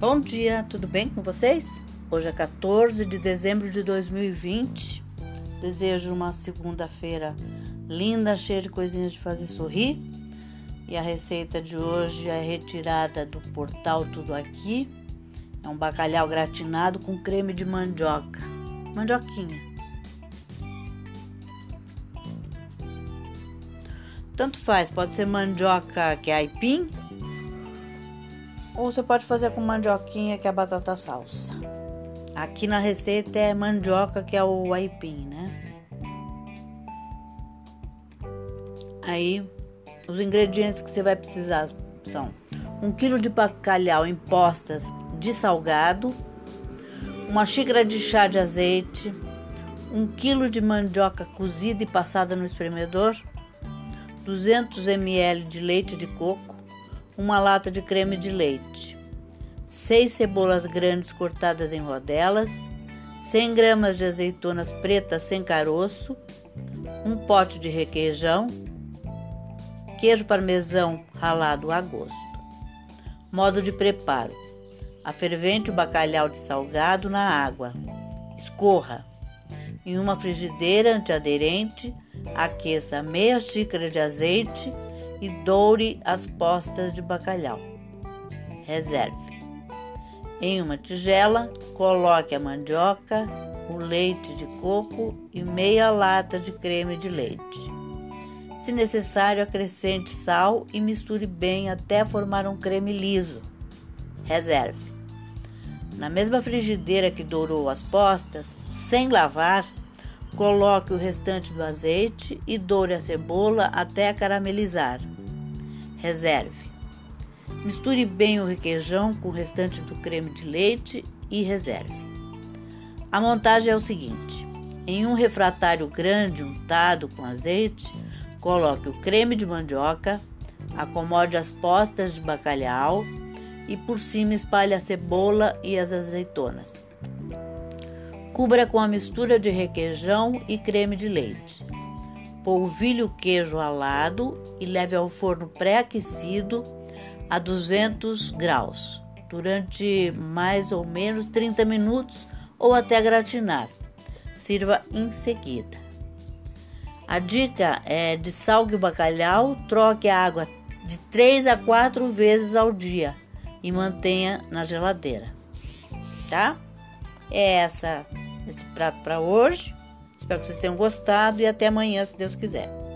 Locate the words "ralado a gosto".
71.12-72.38